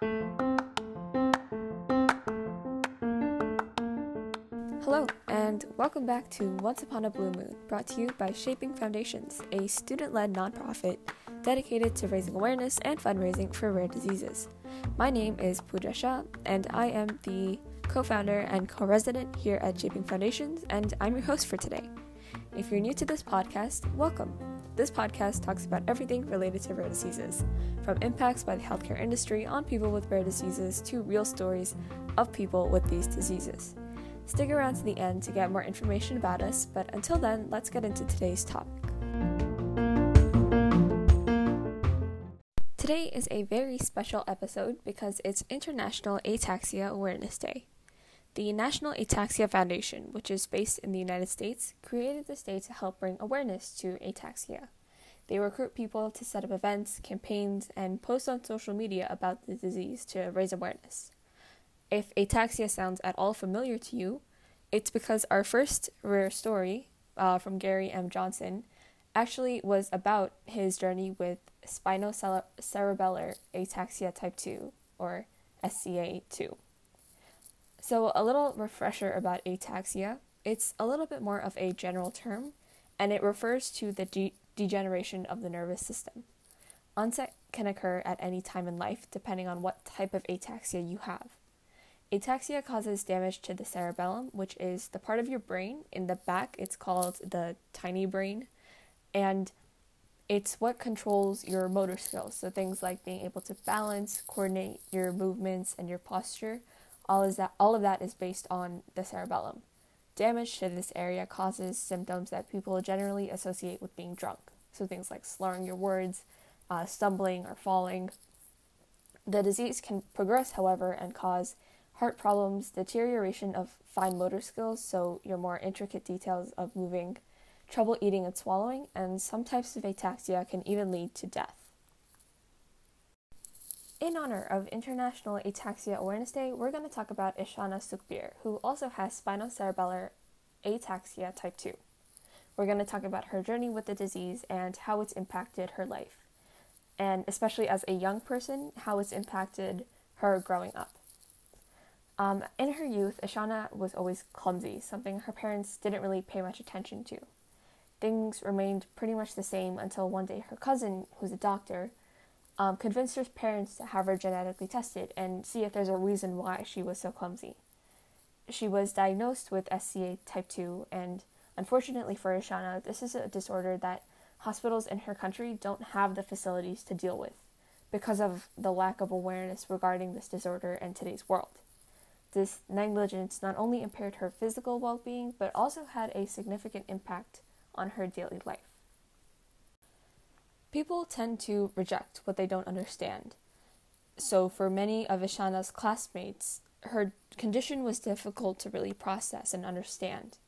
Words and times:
Hello, 0.00 0.16
and 5.28 5.66
welcome 5.76 6.06
back 6.06 6.30
to 6.30 6.48
Once 6.62 6.82
Upon 6.82 7.04
a 7.04 7.10
Blue 7.10 7.30
Moon, 7.32 7.54
brought 7.68 7.86
to 7.88 8.00
you 8.00 8.08
by 8.16 8.32
Shaping 8.32 8.72
Foundations, 8.72 9.42
a 9.52 9.66
student 9.66 10.14
led 10.14 10.32
nonprofit 10.32 10.96
dedicated 11.42 11.94
to 11.96 12.08
raising 12.08 12.34
awareness 12.34 12.78
and 12.78 12.98
fundraising 12.98 13.54
for 13.54 13.74
rare 13.74 13.88
diseases. 13.88 14.48
My 14.96 15.10
name 15.10 15.38
is 15.38 15.60
Pooja 15.60 15.92
Shah, 15.92 16.22
and 16.46 16.66
I 16.70 16.86
am 16.86 17.18
the 17.24 17.58
co 17.82 18.02
founder 18.02 18.38
and 18.38 18.70
co 18.70 18.86
resident 18.86 19.36
here 19.36 19.58
at 19.60 19.78
Shaping 19.78 20.04
Foundations, 20.04 20.64
and 20.70 20.94
I'm 21.02 21.12
your 21.12 21.26
host 21.26 21.46
for 21.46 21.58
today. 21.58 21.90
If 22.56 22.70
you're 22.70 22.80
new 22.80 22.94
to 22.94 23.04
this 23.04 23.22
podcast, 23.22 23.94
welcome. 23.96 24.49
This 24.80 24.90
podcast 24.90 25.44
talks 25.44 25.66
about 25.66 25.82
everything 25.88 26.24
related 26.24 26.62
to 26.62 26.72
rare 26.72 26.88
diseases, 26.88 27.44
from 27.82 27.98
impacts 28.00 28.42
by 28.42 28.56
the 28.56 28.62
healthcare 28.62 28.98
industry 28.98 29.44
on 29.44 29.62
people 29.62 29.90
with 29.90 30.10
rare 30.10 30.24
diseases 30.24 30.80
to 30.86 31.02
real 31.02 31.26
stories 31.26 31.74
of 32.16 32.32
people 32.32 32.66
with 32.66 32.88
these 32.88 33.06
diseases. 33.06 33.74
Stick 34.24 34.48
around 34.48 34.76
to 34.76 34.82
the 34.82 34.96
end 34.96 35.22
to 35.24 35.32
get 35.32 35.52
more 35.52 35.62
information 35.62 36.16
about 36.16 36.40
us, 36.40 36.64
but 36.64 36.88
until 36.94 37.18
then, 37.18 37.46
let's 37.50 37.68
get 37.68 37.84
into 37.84 38.06
today's 38.06 38.42
topic. 38.42 38.82
Today 42.78 43.10
is 43.12 43.28
a 43.30 43.42
very 43.42 43.76
special 43.76 44.24
episode 44.26 44.76
because 44.86 45.20
it's 45.26 45.44
International 45.50 46.18
Ataxia 46.24 46.88
Awareness 46.88 47.36
Day. 47.36 47.66
The 48.34 48.52
National 48.52 48.92
Ataxia 48.92 49.50
Foundation, 49.50 50.08
which 50.12 50.30
is 50.30 50.46
based 50.46 50.78
in 50.78 50.92
the 50.92 51.00
United 51.00 51.28
States, 51.28 51.74
created 51.82 52.28
this 52.28 52.44
day 52.44 52.60
to 52.60 52.72
help 52.72 53.00
bring 53.00 53.16
awareness 53.18 53.72
to 53.78 53.98
ataxia. 54.00 54.68
They 55.26 55.40
recruit 55.40 55.74
people 55.74 56.12
to 56.12 56.24
set 56.24 56.44
up 56.44 56.52
events, 56.52 57.00
campaigns, 57.02 57.70
and 57.76 58.00
post 58.00 58.28
on 58.28 58.44
social 58.44 58.72
media 58.72 59.08
about 59.10 59.46
the 59.46 59.56
disease 59.56 60.04
to 60.06 60.30
raise 60.30 60.52
awareness. 60.52 61.10
If 61.90 62.14
ataxia 62.14 62.70
sounds 62.70 63.00
at 63.02 63.16
all 63.18 63.34
familiar 63.34 63.78
to 63.78 63.96
you, 63.96 64.20
it's 64.70 64.90
because 64.90 65.26
our 65.28 65.42
first 65.42 65.90
rare 66.04 66.30
story 66.30 66.86
uh, 67.16 67.38
from 67.38 67.58
Gary 67.58 67.90
M. 67.90 68.08
Johnson 68.08 68.62
actually 69.12 69.60
was 69.64 69.88
about 69.92 70.32
his 70.44 70.78
journey 70.78 71.16
with 71.18 71.38
spinocerebellar 71.66 73.34
ataxia 73.52 74.14
type 74.14 74.36
2, 74.36 74.72
or 74.98 75.26
SCA2. 75.64 76.56
So, 77.80 78.12
a 78.14 78.22
little 78.22 78.54
refresher 78.56 79.12
about 79.12 79.44
ataxia 79.44 80.18
it's 80.44 80.74
a 80.78 80.86
little 80.86 81.06
bit 81.06 81.20
more 81.20 81.38
of 81.38 81.56
a 81.56 81.72
general 81.72 82.10
term, 82.10 82.52
and 82.98 83.12
it 83.12 83.22
refers 83.22 83.70
to 83.72 83.92
the 83.92 84.06
de- 84.06 84.32
degeneration 84.56 85.26
of 85.26 85.42
the 85.42 85.50
nervous 85.50 85.84
system. 85.84 86.24
Onset 86.96 87.34
can 87.52 87.66
occur 87.66 88.02
at 88.04 88.18
any 88.20 88.40
time 88.40 88.66
in 88.66 88.78
life, 88.78 89.06
depending 89.10 89.46
on 89.46 89.62
what 89.62 89.84
type 89.84 90.14
of 90.14 90.22
ataxia 90.24 90.80
you 90.80 90.98
have. 90.98 91.28
Ataxia 92.10 92.64
causes 92.64 93.04
damage 93.04 93.40
to 93.42 93.54
the 93.54 93.64
cerebellum, 93.64 94.30
which 94.32 94.56
is 94.58 94.88
the 94.88 94.98
part 94.98 95.20
of 95.20 95.28
your 95.28 95.38
brain 95.38 95.84
in 95.92 96.06
the 96.06 96.16
back. 96.16 96.56
It's 96.58 96.74
called 96.74 97.18
the 97.18 97.54
tiny 97.72 98.06
brain, 98.06 98.48
and 99.14 99.52
it's 100.28 100.60
what 100.60 100.78
controls 100.78 101.46
your 101.46 101.68
motor 101.68 101.96
skills. 101.96 102.34
So 102.34 102.50
things 102.50 102.82
like 102.82 103.04
being 103.04 103.24
able 103.24 103.40
to 103.42 103.54
balance, 103.66 104.22
coordinate 104.26 104.80
your 104.90 105.12
movements, 105.12 105.76
and 105.78 105.88
your 105.88 105.98
posture 105.98 106.60
all 107.10 107.24
is 107.24 107.36
that 107.36 107.52
all 107.58 107.74
of 107.74 107.82
that 107.82 108.00
is 108.00 108.14
based 108.14 108.46
on 108.50 108.82
the 108.94 109.04
cerebellum. 109.04 109.62
Damage 110.14 110.60
to 110.60 110.68
this 110.68 110.92
area 110.94 111.26
causes 111.26 111.76
symptoms 111.76 112.30
that 112.30 112.48
people 112.48 112.80
generally 112.80 113.30
associate 113.30 113.82
with 113.82 113.96
being 113.96 114.14
drunk. 114.14 114.38
So 114.72 114.86
things 114.86 115.10
like 115.10 115.24
slurring 115.24 115.64
your 115.64 115.74
words, 115.74 116.22
uh, 116.70 116.84
stumbling, 116.84 117.46
or 117.46 117.56
falling. 117.56 118.10
The 119.26 119.42
disease 119.42 119.80
can 119.80 120.04
progress, 120.14 120.52
however, 120.52 120.92
and 120.92 121.12
cause 121.12 121.56
heart 121.94 122.16
problems, 122.16 122.70
deterioration 122.70 123.56
of 123.56 123.70
fine 123.92 124.16
motor 124.16 124.40
skills, 124.40 124.82
so 124.82 125.20
your 125.24 125.36
more 125.36 125.58
intricate 125.58 126.04
details 126.04 126.52
of 126.56 126.76
moving, 126.76 127.16
trouble 127.68 127.98
eating 128.00 128.24
and 128.24 128.36
swallowing, 128.36 128.86
and 128.94 129.20
some 129.20 129.42
types 129.42 129.74
of 129.74 129.82
ataxia 129.82 130.48
can 130.48 130.66
even 130.66 130.92
lead 130.92 131.12
to 131.16 131.26
death. 131.26 131.59
In 134.00 134.16
honor 134.16 134.46
of 134.48 134.66
International 134.68 135.38
Ataxia 135.44 135.98
Awareness 135.98 136.32
Day, 136.32 136.54
we're 136.54 136.70
going 136.70 136.88
to 136.88 136.94
talk 136.94 137.10
about 137.10 137.36
Ishana 137.36 137.82
Sukhbir, 137.82 138.30
who 138.42 138.58
also 138.64 138.88
has 138.88 139.20
spinocerebellar 139.20 140.08
ataxia 140.64 141.36
type 141.36 141.58
2. 141.58 141.76
We're 142.56 142.64
going 142.64 142.78
to 142.78 142.86
talk 142.86 143.04
about 143.04 143.26
her 143.26 143.42
journey 143.42 143.68
with 143.68 143.84
the 143.84 143.94
disease 143.94 144.46
and 144.48 144.74
how 144.74 145.02
it's 145.02 145.12
impacted 145.12 145.72
her 145.72 145.84
life, 145.84 146.24
and 146.98 147.26
especially 147.28 147.68
as 147.68 147.84
a 147.86 147.92
young 147.92 148.22
person, 148.22 148.72
how 148.74 149.00
it's 149.00 149.12
impacted 149.12 149.84
her 150.16 150.40
growing 150.40 150.72
up. 150.74 150.94
Um, 152.18 152.44
in 152.58 152.72
her 152.74 152.86
youth, 152.86 153.20
Ishana 153.22 153.70
was 153.76 153.92
always 153.92 154.24
clumsy, 154.32 154.80
something 154.80 155.20
her 155.20 155.32
parents 155.32 155.76
didn't 155.76 156.00
really 156.00 156.22
pay 156.22 156.40
much 156.40 156.58
attention 156.58 157.04
to. 157.04 157.18
Things 158.00 158.42
remained 158.42 158.86
pretty 158.96 159.12
much 159.12 159.34
the 159.34 159.42
same 159.42 159.78
until 159.78 160.08
one 160.08 160.24
day 160.24 160.42
her 160.48 160.56
cousin, 160.56 161.06
who's 161.18 161.32
a 161.32 161.36
doctor, 161.36 161.90
um, 162.60 162.76
convinced 162.76 163.16
her 163.16 163.24
parents 163.24 163.76
to 163.76 163.86
have 163.86 164.04
her 164.04 164.18
genetically 164.18 164.66
tested 164.66 165.14
and 165.16 165.46
see 165.46 165.64
if 165.64 165.72
there's 165.72 165.88
a 165.88 165.96
reason 165.96 166.36
why 166.36 166.62
she 166.66 166.82
was 166.82 166.98
so 166.98 167.10
clumsy. 167.10 167.54
She 168.50 168.68
was 168.68 168.92
diagnosed 168.92 169.50
with 169.50 169.66
SCA 169.72 170.18
type 170.26 170.46
2, 170.48 170.86
and 170.92 171.24
unfortunately 171.56 172.14
for 172.14 172.38
Ishana, 172.38 172.84
this 172.84 173.02
is 173.02 173.14
a 173.14 173.28
disorder 173.28 173.78
that 173.78 174.02
hospitals 174.40 174.86
in 174.86 174.98
her 175.00 175.14
country 175.14 175.56
don't 175.58 175.82
have 175.94 176.14
the 176.14 176.22
facilities 176.22 176.82
to 176.82 176.92
deal 176.92 177.16
with 177.16 177.32
because 177.90 178.20
of 178.20 178.46
the 178.58 178.72
lack 178.72 179.00
of 179.00 179.10
awareness 179.10 179.64
regarding 179.70 180.12
this 180.12 180.28
disorder 180.28 180.74
in 180.82 180.92
today's 180.92 181.26
world. 181.30 181.48
This 182.34 182.58
negligence 182.68 183.42
not 183.42 183.56
only 183.56 183.82
impaired 183.82 184.16
her 184.16 184.28
physical 184.28 184.78
well 184.78 185.00
being, 185.02 185.32
but 185.38 185.50
also 185.54 185.86
had 185.86 186.10
a 186.14 186.26
significant 186.26 186.84
impact 186.88 187.40
on 187.74 187.90
her 187.90 188.06
daily 188.06 188.42
life. 188.44 188.69
People 190.72 191.04
tend 191.04 191.40
to 191.40 191.70
reject 191.74 192.20
what 192.24 192.36
they 192.36 192.46
don't 192.46 192.66
understand. 192.66 193.34
So, 194.16 194.48
for 194.48 194.70
many 194.70 195.06
of 195.06 195.22
Ishana's 195.22 195.70
classmates, 195.70 196.60
her 196.82 197.12
condition 197.36 197.82
was 197.82 197.98
difficult 197.98 198.58
to 198.60 198.70
really 198.70 198.92
process 198.92 199.52
and 199.52 199.64
understand. 199.64 200.38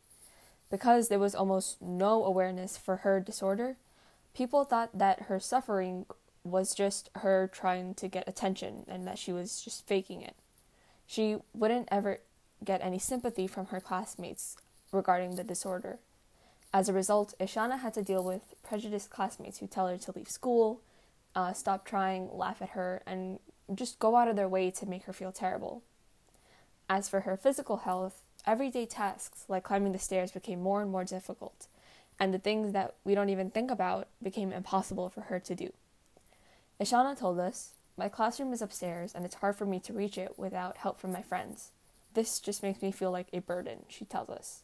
Because 0.71 1.09
there 1.09 1.19
was 1.19 1.34
almost 1.34 1.82
no 1.82 2.25
awareness 2.25 2.77
for 2.77 2.97
her 2.97 3.21
disorder, 3.21 3.77
people 4.34 4.65
thought 4.65 4.97
that 4.97 5.22
her 5.22 5.41
suffering 5.41 6.06
was 6.44 6.75
just 6.75 7.11
her 7.16 7.49
trying 7.53 7.94
to 7.94 8.09
get 8.09 8.28
attention 8.28 8.84
and 8.88 9.06
that 9.06 9.19
she 9.19 9.32
was 9.32 9.61
just 9.61 9.87
faking 9.87 10.22
it. 10.22 10.34
She 11.06 11.37
wouldn't 11.55 11.88
ever 11.91 12.21
get 12.65 12.82
any 12.82 12.99
sympathy 12.99 13.47
from 13.47 13.66
her 13.66 13.81
classmates 13.81 14.56
regarding 14.93 15.37
the 15.37 15.44
disorder. 15.44 15.99
As 16.75 16.88
a 16.88 16.93
result, 16.93 17.34
Ishana 17.38 17.81
had 17.81 17.93
to 17.94 18.03
deal 18.03 18.25
with 18.25 18.55
prejudiced 18.62 19.10
classmates 19.10 19.59
who 19.59 19.66
tell 19.66 19.88
her 19.88 19.99
to 19.99 20.12
leave 20.12 20.31
school, 20.31 20.81
uh, 21.34 21.53
stop 21.53 21.84
trying, 21.84 22.31
laugh 22.33 22.62
at 22.62 22.71
her, 22.71 23.03
and 23.06 23.38
just 23.75 23.99
go 23.99 24.16
out 24.16 24.28
of 24.28 24.37
their 24.37 24.49
way 24.49 24.71
to 24.71 24.87
make 24.87 25.05
her 25.05 25.12
feel 25.12 25.32
terrible. 25.32 25.82
As 26.88 27.09
for 27.09 27.21
her 27.21 27.37
physical 27.37 27.78
health, 27.78 28.22
everyday 28.47 28.87
tasks 28.87 29.44
like 29.49 29.65
climbing 29.65 29.93
the 29.93 29.99
stairs 29.99 30.32
became 30.32 30.62
more 30.62 30.81
and 30.81 30.91
more 30.91 31.05
difficult, 31.05 31.69
and 32.19 32.32
the 32.32 32.38
things 32.38 32.72
that 32.72 32.94
we 33.05 33.15
don't 33.15 33.31
even 33.31 33.50
think 33.50 33.71
about 33.71 34.09
became 34.22 34.53
impossible 34.53 35.11
for 35.11 35.22
her 35.22 35.38
to 35.41 35.55
do. 35.55 35.72
Ishana 36.81 37.19
told 37.19 37.38
us, 37.38 37.75
My 37.99 38.09
classroom 38.09 38.53
is 38.53 38.62
upstairs, 38.62 39.12
and 39.15 39.27
it's 39.27 39.37
hard 39.37 39.56
for 39.56 39.66
me 39.66 39.78
to 39.81 39.93
reach 39.93 40.16
it 40.16 40.38
without 40.38 40.78
help 40.78 40.99
from 40.99 41.12
my 41.12 41.22
friends. 41.22 41.71
This 42.15 42.41
just 42.41 42.62
makes 42.62 42.81
me 42.81 42.93
feel 42.93 43.11
like 43.11 43.28
a 43.32 43.41
burden, 43.41 43.84
she 43.88 44.05
tells 44.06 44.31
us. 44.31 44.62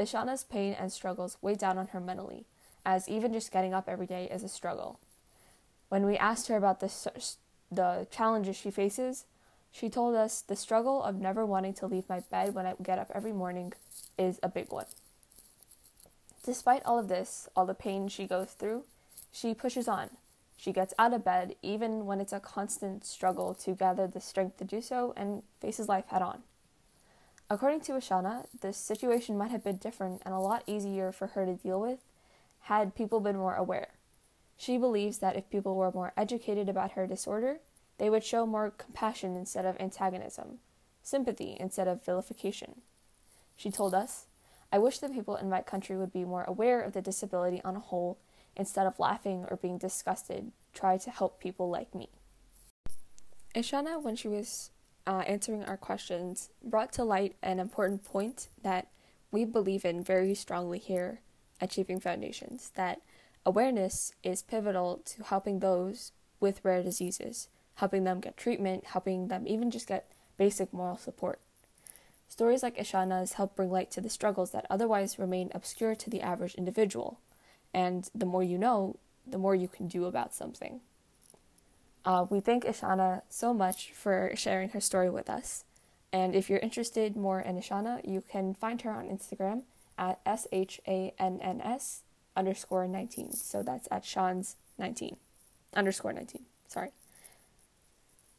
Ishana's 0.00 0.44
pain 0.44 0.72
and 0.72 0.90
struggles 0.90 1.36
weigh 1.42 1.54
down 1.54 1.78
on 1.78 1.88
her 1.88 2.00
mentally, 2.00 2.46
as 2.84 3.08
even 3.08 3.32
just 3.32 3.52
getting 3.52 3.74
up 3.74 3.88
every 3.88 4.06
day 4.06 4.28
is 4.30 4.42
a 4.42 4.48
struggle. 4.48 4.98
When 5.88 6.06
we 6.06 6.16
asked 6.16 6.48
her 6.48 6.56
about 6.56 6.80
the, 6.80 6.90
the 7.70 8.06
challenges 8.10 8.56
she 8.56 8.70
faces, 8.70 9.24
she 9.70 9.88
told 9.88 10.14
us 10.14 10.40
the 10.40 10.56
struggle 10.56 11.02
of 11.02 11.20
never 11.20 11.44
wanting 11.44 11.74
to 11.74 11.86
leave 11.86 12.08
my 12.08 12.20
bed 12.20 12.54
when 12.54 12.66
I 12.66 12.74
get 12.82 12.98
up 12.98 13.10
every 13.14 13.32
morning 13.32 13.72
is 14.18 14.40
a 14.42 14.48
big 14.48 14.72
one. 14.72 14.86
Despite 16.44 16.84
all 16.84 16.98
of 16.98 17.08
this, 17.08 17.48
all 17.54 17.66
the 17.66 17.74
pain 17.74 18.08
she 18.08 18.26
goes 18.26 18.52
through, 18.52 18.84
she 19.30 19.54
pushes 19.54 19.86
on. 19.86 20.10
She 20.56 20.72
gets 20.72 20.92
out 20.98 21.12
of 21.12 21.24
bed 21.24 21.54
even 21.62 22.06
when 22.06 22.20
it's 22.20 22.32
a 22.32 22.40
constant 22.40 23.04
struggle 23.04 23.54
to 23.54 23.72
gather 23.72 24.06
the 24.06 24.20
strength 24.20 24.58
to 24.58 24.64
do 24.64 24.80
so 24.80 25.14
and 25.16 25.42
faces 25.60 25.88
life 25.88 26.06
head 26.08 26.22
on. 26.22 26.42
According 27.52 27.80
to 27.80 27.92
Ishana, 27.92 28.46
the 28.60 28.72
situation 28.72 29.36
might 29.36 29.50
have 29.50 29.64
been 29.64 29.78
different 29.78 30.22
and 30.24 30.32
a 30.32 30.38
lot 30.38 30.62
easier 30.68 31.10
for 31.10 31.26
her 31.28 31.44
to 31.44 31.56
deal 31.56 31.80
with 31.80 31.98
had 32.60 32.94
people 32.94 33.18
been 33.18 33.36
more 33.36 33.56
aware. 33.56 33.88
She 34.56 34.78
believes 34.78 35.18
that 35.18 35.34
if 35.34 35.50
people 35.50 35.74
were 35.74 35.90
more 35.90 36.12
educated 36.16 36.68
about 36.68 36.92
her 36.92 37.08
disorder, 37.08 37.58
they 37.98 38.08
would 38.08 38.22
show 38.22 38.46
more 38.46 38.70
compassion 38.70 39.34
instead 39.34 39.66
of 39.66 39.76
antagonism, 39.80 40.58
sympathy 41.02 41.56
instead 41.58 41.88
of 41.88 42.04
vilification. 42.04 42.82
She 43.56 43.72
told 43.72 43.94
us, 43.94 44.26
I 44.70 44.78
wish 44.78 45.00
the 45.00 45.08
people 45.08 45.34
in 45.34 45.50
my 45.50 45.60
country 45.60 45.96
would 45.96 46.12
be 46.12 46.24
more 46.24 46.44
aware 46.44 46.80
of 46.80 46.92
the 46.92 47.02
disability 47.02 47.60
on 47.64 47.74
a 47.74 47.80
whole 47.80 48.18
instead 48.56 48.86
of 48.86 49.00
laughing 49.00 49.44
or 49.50 49.56
being 49.56 49.76
disgusted, 49.76 50.52
try 50.72 50.98
to 50.98 51.10
help 51.10 51.40
people 51.40 51.68
like 51.68 51.96
me. 51.96 52.10
Ishana, 53.56 54.00
when 54.00 54.14
she 54.14 54.28
was 54.28 54.70
uh, 55.10 55.24
answering 55.26 55.64
our 55.64 55.76
questions, 55.76 56.50
brought 56.62 56.92
to 56.92 57.02
light 57.02 57.34
an 57.42 57.58
important 57.58 58.04
point 58.04 58.48
that 58.62 58.86
we 59.32 59.44
believe 59.44 59.84
in 59.84 60.04
very 60.04 60.36
strongly 60.36 60.78
here 60.78 61.20
at 61.60 61.72
Shaping 61.72 61.98
Foundations 61.98 62.70
that 62.76 63.00
awareness 63.44 64.12
is 64.22 64.40
pivotal 64.40 65.02
to 65.06 65.24
helping 65.24 65.58
those 65.58 66.12
with 66.38 66.64
rare 66.64 66.80
diseases, 66.84 67.48
helping 67.74 68.04
them 68.04 68.20
get 68.20 68.36
treatment, 68.36 68.84
helping 68.84 69.26
them 69.26 69.48
even 69.48 69.72
just 69.72 69.88
get 69.88 70.08
basic 70.36 70.72
moral 70.72 70.96
support. 70.96 71.40
Stories 72.28 72.62
like 72.62 72.78
Ishana's 72.78 73.32
help 73.32 73.56
bring 73.56 73.72
light 73.72 73.90
to 73.90 74.00
the 74.00 74.08
struggles 74.08 74.52
that 74.52 74.66
otherwise 74.70 75.18
remain 75.18 75.50
obscure 75.52 75.96
to 75.96 76.08
the 76.08 76.22
average 76.22 76.54
individual, 76.54 77.18
and 77.74 78.08
the 78.14 78.26
more 78.26 78.44
you 78.44 78.58
know, 78.58 78.94
the 79.26 79.38
more 79.38 79.56
you 79.56 79.66
can 79.66 79.88
do 79.88 80.04
about 80.04 80.32
something. 80.32 80.82
Uh, 82.04 82.26
we 82.30 82.40
thank 82.40 82.64
Ishana 82.64 83.22
so 83.28 83.52
much 83.52 83.92
for 83.92 84.32
sharing 84.34 84.70
her 84.70 84.80
story 84.80 85.10
with 85.10 85.28
us. 85.28 85.64
And 86.12 86.34
if 86.34 86.48
you're 86.48 86.58
interested 86.58 87.16
more 87.16 87.40
in 87.40 87.56
Ishana, 87.56 88.00
you 88.08 88.22
can 88.22 88.54
find 88.54 88.82
her 88.82 88.90
on 88.90 89.08
Instagram 89.08 89.62
at 89.98 90.18
S 90.24 90.46
H 90.50 90.80
A 90.88 91.12
N 91.18 91.38
N 91.42 91.60
S 91.60 92.02
underscore 92.36 92.88
19. 92.88 93.32
So 93.32 93.62
that's 93.62 93.86
at 93.90 94.04
Sean's 94.04 94.56
19 94.78 95.16
underscore 95.74 96.12
19. 96.12 96.42
Sorry. 96.66 96.90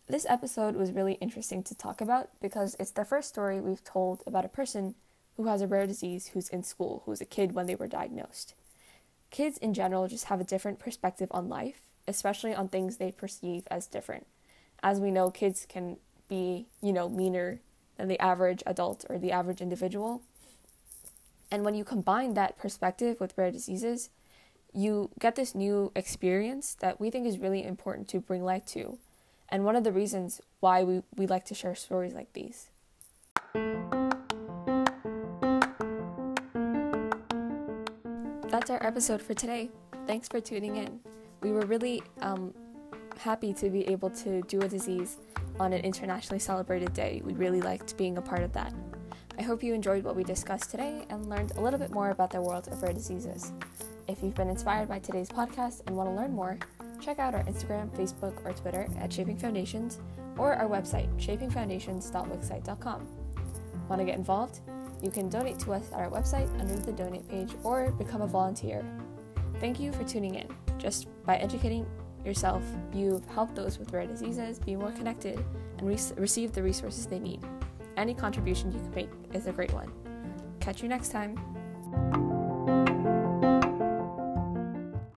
This 0.07 0.25
episode 0.27 0.75
was 0.75 0.91
really 0.91 1.13
interesting 1.13 1.63
to 1.63 1.75
talk 1.75 2.01
about 2.01 2.29
because 2.41 2.75
it's 2.79 2.91
the 2.91 3.05
first 3.05 3.29
story 3.29 3.61
we've 3.61 3.83
told 3.83 4.21
about 4.27 4.43
a 4.43 4.49
person 4.49 4.95
who 5.37 5.45
has 5.45 5.61
a 5.61 5.67
rare 5.67 5.87
disease 5.87 6.27
who's 6.27 6.49
in 6.49 6.63
school, 6.63 7.03
who's 7.05 7.21
a 7.21 7.25
kid 7.25 7.53
when 7.53 7.67
they 7.67 7.75
were 7.75 7.87
diagnosed. 7.87 8.53
Kids 9.29 9.57
in 9.59 9.73
general 9.73 10.09
just 10.09 10.25
have 10.25 10.41
a 10.41 10.45
different 10.45 10.79
perspective 10.79 11.29
on 11.31 11.47
life, 11.47 11.81
especially 12.07 12.53
on 12.53 12.67
things 12.67 12.97
they 12.97 13.11
perceive 13.11 13.67
as 13.69 13.87
different. 13.87 14.27
As 14.83 14.99
we 14.99 15.11
know, 15.11 15.29
kids 15.29 15.65
can 15.67 15.97
be, 16.27 16.67
you 16.81 16.93
know, 16.93 17.09
meaner 17.09 17.61
than 17.97 18.07
the 18.07 18.19
average 18.19 18.63
adult 18.65 19.05
or 19.09 19.17
the 19.17 19.31
average 19.31 19.61
individual. 19.61 20.21
And 21.51 21.63
when 21.63 21.75
you 21.75 21.83
combine 21.83 22.33
that 22.33 22.57
perspective 22.57 23.19
with 23.19 23.37
rare 23.37 23.51
diseases, 23.51 24.09
you 24.73 25.09
get 25.19 25.35
this 25.35 25.53
new 25.53 25.91
experience 25.95 26.75
that 26.79 26.99
we 26.99 27.09
think 27.09 27.27
is 27.27 27.37
really 27.37 27.63
important 27.63 28.07
to 28.07 28.19
bring 28.19 28.43
light 28.43 28.65
to, 28.67 28.97
and 29.49 29.65
one 29.65 29.75
of 29.75 29.83
the 29.83 29.91
reasons 29.91 30.39
why 30.61 30.81
we, 30.81 31.03
we 31.15 31.27
like 31.27 31.43
to 31.45 31.53
share 31.53 31.75
stories 31.75 32.13
like 32.13 32.31
these. 32.31 32.69
That's 38.49 38.69
our 38.69 38.85
episode 38.85 39.21
for 39.21 39.33
today. 39.33 39.69
Thanks 40.07 40.29
for 40.29 40.39
tuning 40.39 40.77
in. 40.77 41.10
We 41.41 41.51
were 41.51 41.65
really 41.65 42.01
um, 42.21 42.53
happy 43.17 43.53
to 43.53 43.69
be 43.69 43.87
able 43.87 44.09
to 44.11 44.41
do 44.43 44.61
a 44.61 44.67
disease 44.67 45.17
on 45.59 45.73
an 45.73 45.81
internationally 45.81 46.39
celebrated 46.39 46.93
day. 46.93 47.21
We 47.23 47.33
really 47.33 47.61
liked 47.61 47.97
being 47.97 48.17
a 48.17 48.21
part 48.21 48.43
of 48.43 48.53
that. 48.53 48.73
I 49.37 49.43
hope 49.43 49.63
you 49.63 49.73
enjoyed 49.73 50.03
what 50.03 50.15
we 50.15 50.23
discussed 50.23 50.71
today 50.71 51.05
and 51.09 51.29
learned 51.29 51.53
a 51.55 51.61
little 51.61 51.79
bit 51.79 51.91
more 51.91 52.11
about 52.11 52.31
the 52.31 52.41
world 52.41 52.67
of 52.67 52.81
rare 52.83 52.93
diseases. 52.93 53.53
If 54.07 54.21
you've 54.21 54.35
been 54.35 54.49
inspired 54.49 54.87
by 54.89 54.99
today's 54.99 55.29
podcast 55.29 55.81
and 55.87 55.95
want 55.95 56.09
to 56.09 56.15
learn 56.15 56.33
more, 56.33 56.59
check 56.99 57.17
out 57.17 57.33
our 57.33 57.43
Instagram, 57.45 57.89
Facebook, 57.97 58.45
or 58.45 58.53
Twitter 58.53 58.87
at 58.99 59.11
Shaping 59.11 59.37
Foundations 59.37 59.99
or 60.37 60.53
our 60.53 60.67
website, 60.67 61.09
shapingfoundations.wixsite.com. 61.17 63.07
Want 63.87 63.99
to 63.99 64.05
get 64.05 64.17
involved? 64.17 64.59
You 65.01 65.09
can 65.09 65.29
donate 65.29 65.59
to 65.59 65.73
us 65.73 65.91
at 65.91 65.99
our 65.99 66.09
website 66.09 66.47
under 66.59 66.75
the 66.75 66.91
donate 66.91 67.27
page 67.27 67.51
or 67.63 67.91
become 67.91 68.21
a 68.21 68.27
volunteer. 68.27 68.85
Thank 69.59 69.79
you 69.79 69.91
for 69.91 70.03
tuning 70.03 70.35
in. 70.35 70.47
Just 70.81 71.07
by 71.25 71.37
educating 71.37 71.85
yourself, 72.25 72.63
you've 72.91 73.23
helped 73.25 73.55
those 73.55 73.77
with 73.77 73.93
rare 73.93 74.07
diseases 74.07 74.57
be 74.57 74.75
more 74.75 74.91
connected 74.91 75.43
and 75.77 75.87
re- 75.87 75.97
receive 76.17 76.51
the 76.53 76.63
resources 76.63 77.05
they 77.05 77.19
need. 77.19 77.41
Any 77.97 78.15
contribution 78.15 78.71
you 78.71 78.79
can 78.79 78.91
make 78.91 79.09
is 79.33 79.45
a 79.45 79.51
great 79.51 79.73
one. 79.73 79.91
Catch 80.59 80.81
you 80.81 80.89
next 80.89 81.09
time. 81.09 81.37